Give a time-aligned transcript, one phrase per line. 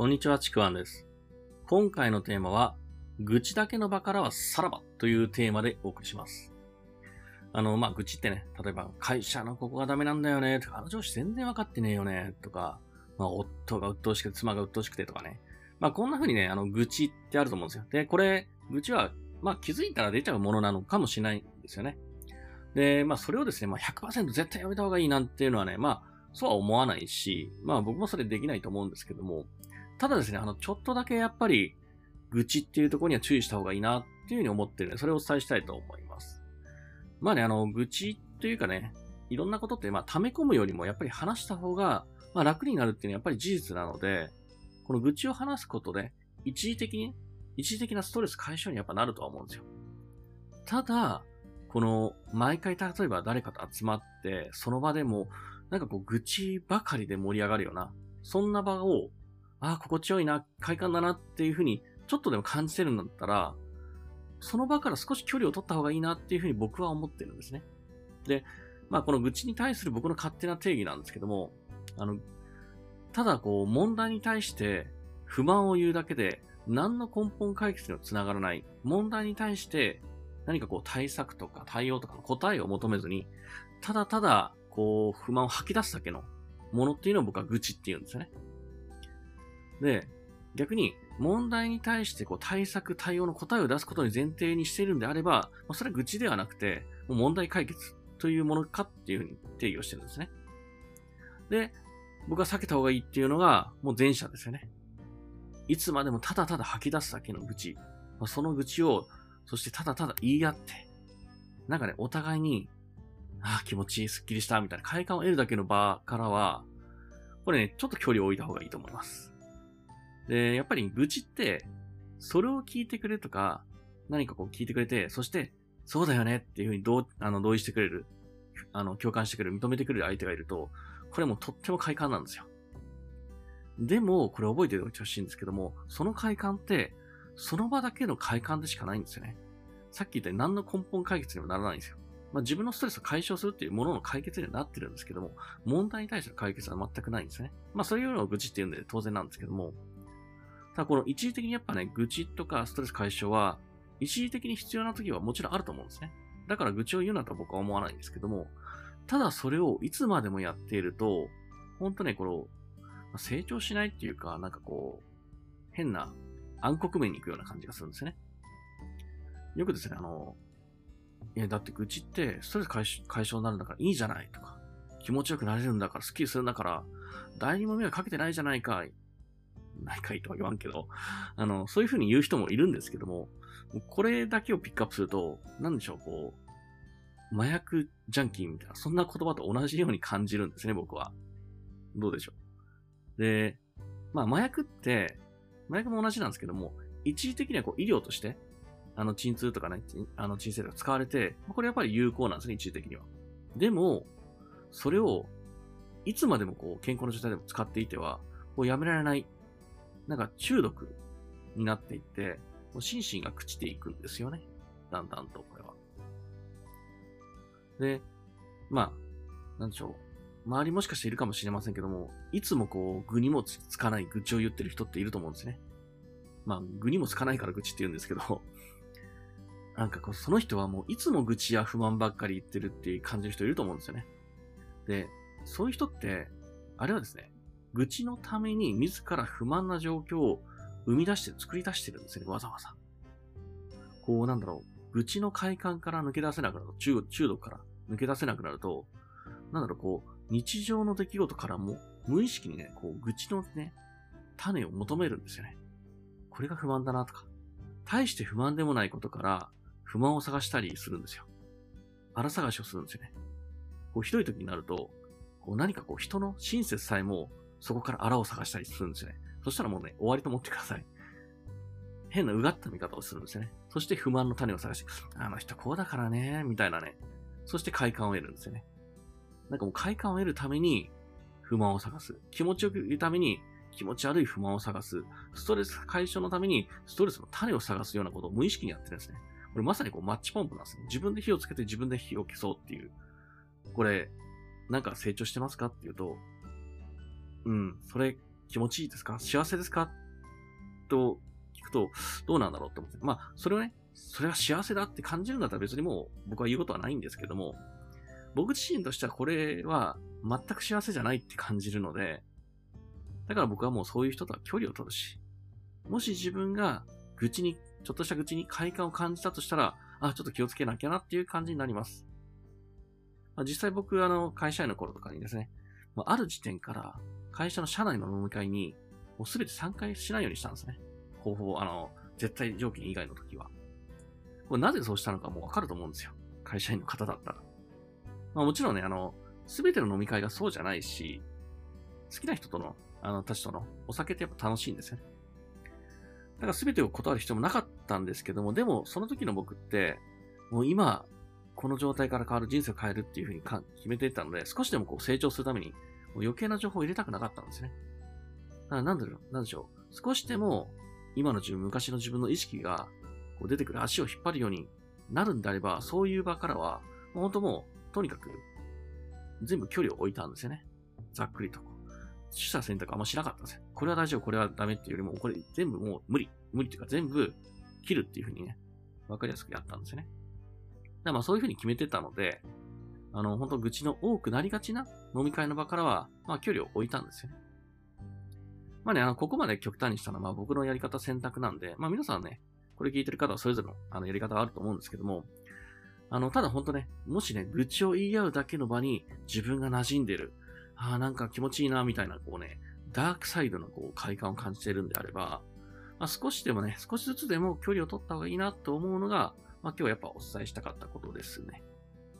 [0.00, 1.06] こんにちは、ちくわんです。
[1.66, 2.74] 今回のテーマは、
[3.18, 6.54] 愚痴だけの場からはさらばというテーマでお送りします。
[7.52, 12.78] あの、まあ、愚痴ってね、例えば、会社のここがダメなんだよね、とか、あの上司全然わかってねえよね、とか、
[13.18, 15.38] まあ、夫が鬱陶しくて、妻が鬱陶しくてとかね。
[15.80, 17.84] まあ、こんな風にね、あの、愚痴ってあると思うんですよ。
[17.90, 19.12] で、これ、愚痴は、
[19.42, 21.98] まあ、気づいたら出ちゃうものなのかもしれないんですよね。
[22.74, 29.44] で、まあ、それをですね、まあ、100%絶対やめた方がいいなんていうのはね、まあ、そうは思わないし、まあ、僕もそれできないと思うんですけども、
[30.00, 31.76] ただですね、あの、ちょっとだけやっぱり、
[32.30, 36.42] 愚痴っていうところには注意した方がいいなっていうふうに思ってるので、それをお伝えしたいと思います。
[37.20, 38.94] まあね、あの、愚痴というかね、
[39.28, 44.30] いろんなことって、まあ、溜め込むよりもやっぱり話した方が、まあ、楽になるっていうのはやっぱり事実なので、
[44.86, 46.12] この愚痴を話すことで、
[46.46, 47.14] 一時的に、
[47.58, 49.64] 一時的なストレス解消にやっぱなるとは思うんですよ。
[50.64, 51.22] ただ、
[51.68, 55.28] この、毎回例えば誰かと集まって、その場でも、
[55.68, 57.92] なんかこう、愚痴ばかりで盛り上がるような、
[58.22, 59.10] そんな場を、
[59.60, 63.54] ああ、心地よいな、快感だなっていうふうに、ちょっとでも感じてるんだったら、
[64.40, 67.62] その場から少し距離を取った方がいいなっていうふうに僕は思ってるんですね。
[68.24, 68.44] で、
[68.88, 71.52] まあこの愚痴に対する僕の勝手な定義なんですけども、
[71.98, 72.16] あの、
[73.12, 74.86] ただこう問題に対して
[75.24, 78.64] 不満を言うだけで何の根本解決にもつながらない。
[78.82, 80.00] 問題に対して
[80.46, 83.26] 何かこう対策とか対応とかの答えを求めずに、
[83.82, 86.24] ただただこう不満を吐き出すだけの
[86.72, 88.30] ものっていうのを僕は愚痴って言うんですよね。
[89.80, 90.08] で、
[90.54, 100.30] 逆に問題に対してこう対策、対応の答えを出すことに前提にしているんであれば、まあ、それは愚痴ではなくて、もう問題解決というものかっていうふうに定義をしてるんですね。
[101.50, 101.72] で、
[102.28, 104.68] 僕が避けた方がいいっていうのが、もう前者ですよね。
[105.68, 107.74] いつまでもただただ吐き出すだけの愚痴。
[108.18, 109.06] まあ、その愚痴を、
[109.46, 110.86] そしてただただ言い合って、
[111.68, 112.68] なんかね、お互いに、
[113.42, 116.64] ああ、気持ちいい、スッキリした、みたいな快感を得るだけの場からは、
[117.44, 119.29] これね、ちょっと距離を置いた方がいいと思います。
[120.30, 121.64] で、やっぱり愚痴って、
[122.20, 123.64] それを聞いてくれとか、
[124.08, 125.52] 何かこう聞いてくれて、そして、
[125.84, 128.06] そうだよねっていうふうに同あの同意してくれる、
[128.72, 130.70] あの、共感してくれる、認めてくれる相手がいると、
[131.10, 132.44] これもとっても快感なんですよ。
[133.80, 136.94] でも、これ覚えておいてほしいんですけども、その快感って、
[137.34, 139.36] その場だけの快感でしかないんですよね。
[139.90, 141.96] さっき言ったように何の根本解決にもならないんですよ。
[142.32, 145.32] まあ、自分のストレスを解消するっていうものの解決にはなってるんですけども、
[145.64, 147.50] 問題に対しての解決は全くないんですね。
[147.74, 149.72] まあ、そういうのを愚痴って言うんで当然なんですけども、
[150.74, 153.58] ただこの一時的にやっぱね、愚痴とかストレス解消は、
[153.98, 156.10] 一時的に必要な時はもちろんあると思うんですね。
[156.48, 158.46] だから愚痴を言うなとは僕は思わないんですけども、
[159.06, 161.28] ただそれをいつまでもやっていると、
[161.78, 165.04] ほんとね、この、成長しないっていうか、なんかこう、
[165.72, 166.12] 変な
[166.60, 168.16] 暗黒面に行くような感じがするんですね。
[169.56, 170.36] よくですね、あの、
[171.34, 174.58] いや、だって愚痴ってストレス解消解消になるんだからいいじゃないとか、
[175.02, 176.84] 気持ちよくなれるんだから、スッキリするんだから、
[177.38, 178.84] 誰にも迷惑かけてないじゃないか。
[179.84, 180.88] ないかいとは言わんけど、
[181.36, 183.28] あの、そういう風に言う人もいるんですけども、
[183.88, 186.34] これだけをピックアップすると、なんでしょう、こ
[187.32, 191.12] う、麻薬ジャンキーみたいな、そんな言葉と同じように感じるんですね、僕は。
[191.96, 192.32] どうでしょ
[193.18, 193.22] う。
[193.22, 193.58] で、
[194.12, 195.18] まあ、麻薬って、
[195.68, 196.74] 麻薬も同じなんですけども、
[197.04, 198.36] 一時的にはこう医療として、
[198.96, 199.82] あの、鎮痛とかね、
[200.16, 203.02] あの、鎮静とか使われて、これやっぱり有効なんですね、一時的には。
[203.56, 204.06] でも、
[204.72, 205.26] それを、
[206.04, 208.20] いつまでもこう、健康な状態でも使っていては、
[208.56, 209.26] こうやめられない、
[210.10, 210.92] なんか中毒
[211.54, 212.40] になっていって、
[212.72, 214.42] もう心身が朽ちていくんですよね。
[214.90, 215.72] だんだんと、これは。
[217.78, 218.02] で、
[218.70, 219.94] まあ、なんでしょ
[220.46, 220.48] う。
[220.48, 225.60] 周りもしかしているかもしれませんけども、いつもこう、具にもつかない愚痴を言ってる人っていると思うんですね。
[226.44, 228.42] まあ、具にもつかないから愚痴って言うんですけど、
[229.78, 234.06] なんかこう、その人はもういつも愚痴や不満ばっかり言ってるっていう感じの人いると思うんですよね。
[234.86, 235.08] で、
[235.44, 236.26] そういう人って、
[236.78, 237.30] あれはですね、
[237.74, 240.42] 愚痴のために自ら不満な状況を
[240.86, 242.74] 生み出して、作り出してるんですよね、わざわざ。
[244.02, 248.86] こう、なんだろう、愚痴の快感から抜け出せなくなると、中中毒から抜け出せなくなると、
[249.52, 253.74] なんだろう、こう、日常の出来事からも、無意識にね、こう、愚痴のね、
[254.36, 255.56] 種を求めるんですよね。
[256.30, 257.24] これが不満だなとか。
[257.84, 259.48] 大して不満でもないことから、
[259.82, 261.24] 不満を探したりするんですよ。
[262.14, 263.12] 荒探しをするんですよね。
[263.92, 264.90] こう、ひどい時になると、
[265.40, 267.30] こう、何かこう、人の親切さえも、
[267.60, 269.20] そこから荒を探したりするんですよね。
[269.44, 270.84] そしたらもうね、終わりと思ってください。
[272.08, 273.52] 変なうがった見方をするんですよね。
[273.68, 276.96] そして不満の種を探して、あの人こうだからね、みたいなね。
[277.44, 278.64] そして快感を得るんですよね。
[279.48, 280.90] なんかもう快感を得るために
[281.42, 282.18] 不満を探す。
[282.30, 283.40] 気持ちよく言うために
[283.72, 285.04] 気持ち悪い不満を探す。
[285.34, 289.16] ストレス解消のためにストレスの種を探すようなことを無意識にやってるんですね。
[289.52, 290.84] これまさにこうマッチポンプなんですね。
[290.84, 292.90] 自分で火をつけて自分で火を消そうっていう。
[293.72, 294.10] これ、
[294.68, 296.16] なんか成長してますかっていうと、
[297.44, 298.16] うん、それ
[298.48, 299.18] 気持ちいいですか？
[299.18, 299.90] 幸せですか？
[300.88, 301.18] と
[301.54, 301.88] 聞くと、
[302.26, 302.98] どうなんだろうって思って。
[303.00, 307.56] まあ、それをね、それは幸せだって感じるんだったら別にもう僕は言うことはないんですけども、
[308.34, 312.22] 僕自身としてはこれは全く幸せじゃないって感じるので、
[313.28, 315.20] だから僕はもうそういう人とは距離を取るし、
[315.88, 316.84] もし自分が
[317.16, 322.06] 愚痴に、ちょっとした愚痴に快感を感じたとしたら、あ、ちょっと気をつけなきゃなっていう感じになります。
[323.36, 325.50] まあ、実際僕、あの、会社員の頃とかにですね、
[325.96, 326.94] ある時点から
[327.32, 328.74] 会社の社内の飲み会に
[329.18, 330.80] もうすべて参加しないようにしたんですね。
[331.18, 333.50] 方法、あの、絶対条件以外の時は。
[334.48, 336.12] これなぜそうしたのかもうわかると思うんですよ。
[336.42, 337.36] 会社員の方だったら。
[338.34, 339.14] まあもちろんね、あの、
[339.46, 341.20] すべての飲み会がそうじゃないし、
[342.12, 345.04] 好きな人との、あの、たちとのお酒ってやっぱ楽しいんですよね。
[346.36, 349.98] だから全てを断る必要もなかったんですけども、でもその時の僕って、
[350.50, 351.04] もう今、
[351.54, 355.74] この状態から変わる人生を変えるっていうふうに決めていったので、少しでもこう成長するために、
[356.14, 357.72] もう余計な情報を入れたくなかったんですね。
[358.64, 359.94] だからなんだろう、なんでしょう。
[359.94, 360.70] 少しでも、
[361.16, 362.88] 今の自分、昔の自分の意識が、
[363.38, 364.68] こう出てくる足を引っ張るように
[365.10, 366.80] なるんであれば、そういう場からは、
[367.14, 368.30] もう本当もう、とにかく、
[369.42, 370.66] 全部距離を置いたんですよね。
[371.12, 371.60] ざっくりと。
[372.30, 373.62] 取捨選択あんましなかったんですよ。
[373.74, 376.30] これは大丈夫、これはダメっていうよりも、これ全部もう無理。
[376.52, 377.32] 無理っていうか全部
[377.86, 378.56] 切るっていうふうにね、
[379.08, 380.08] わかりやすくやったんですよね。
[381.04, 382.42] だまあそういうふうに決めてたので、
[383.12, 387.36] あの、本当愚痴の多くなりがちな飲み会の場からは、まあ距離を置いたんですよね。
[388.84, 392.40] まあね、あの、ここまで極端にしたのは、まあ僕のやり方選択なんで、まあ皆さんね、
[392.76, 395.24] これ聞いてる方はそれぞれのあのやり方があると思うんですけども、
[396.10, 400.32] あの、ただ本当ね、もしね、愚痴を言い合うだけの場に自分が馴染んでる、
[400.76, 402.58] ああ、なんか気持ちいいな、みたいな、こうね、
[402.92, 405.42] ダークサイドのこう快感を感じているんであれば、
[406.00, 411.62] まあ、少しでもね、少しずつでも距離を取った方がいいなと思うのが、まあ、今日やっぱお伝えしたかったことですね。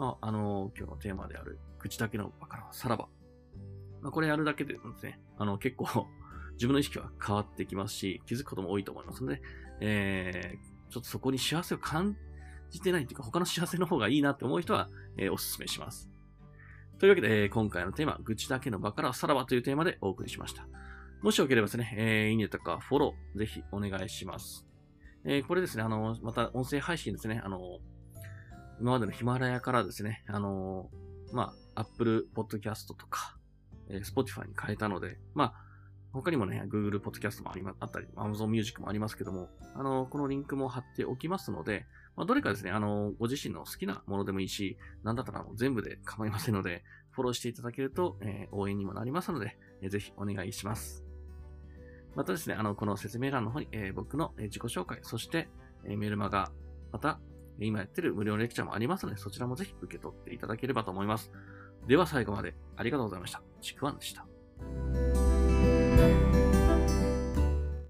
[0.00, 3.08] まあ、あのー、今日のテーマである、口だけの場からさらば。
[4.00, 6.06] まあ、これやるだけでですね、あの、結構
[6.56, 9.42] 自分の意識は変わってきますし、気づくことも多いと思いますので、
[9.80, 12.16] えー、ちょっとそこに幸せを感
[12.70, 14.88] じてないというか、他の幸せの方がいいなって思う人は、
[15.18, 16.08] えー、お勧めします。
[16.98, 20.66] というわけで、えー、今回のテーマ、愚痴だけの場からさらばというテーマでお送りしました。
[21.20, 24.66] もしよければですね、えー、いいねとかフォロー、ぜひお願いします。
[25.24, 27.80] えー、これですね、あの、また音声配信ですね、あの、
[28.80, 30.88] 今までのヒマラヤからですね、あの、
[31.32, 33.36] まあ、Apple Podcast とか、
[33.88, 35.54] えー、Spotify に変えたので、まあ、
[36.12, 41.86] 他にもね、Google Podcast もありま、あったり、Amazon Music もありますけども、あの、このリンクも貼っておきますので、
[42.16, 51.04] まあ、どれかですね、あの、ご自身の好きなものでもいいし、なんだったら全部で構いませんので、フォローしていただけると、えー、応援にもなりますので、えー、ぜひお願いします。
[52.16, 55.48] またですね、あの、この説明欄の方に、えー、僕の自己紹介、そして、
[55.84, 56.50] えメルマガ、
[56.92, 57.20] また、
[57.66, 61.30] 今やってる無料レクチャーもありますので、そちらもぜひ受け取っていただければと思います。
[61.86, 63.42] では最後までありがとうございました。
[63.60, 64.26] ちくわんでした。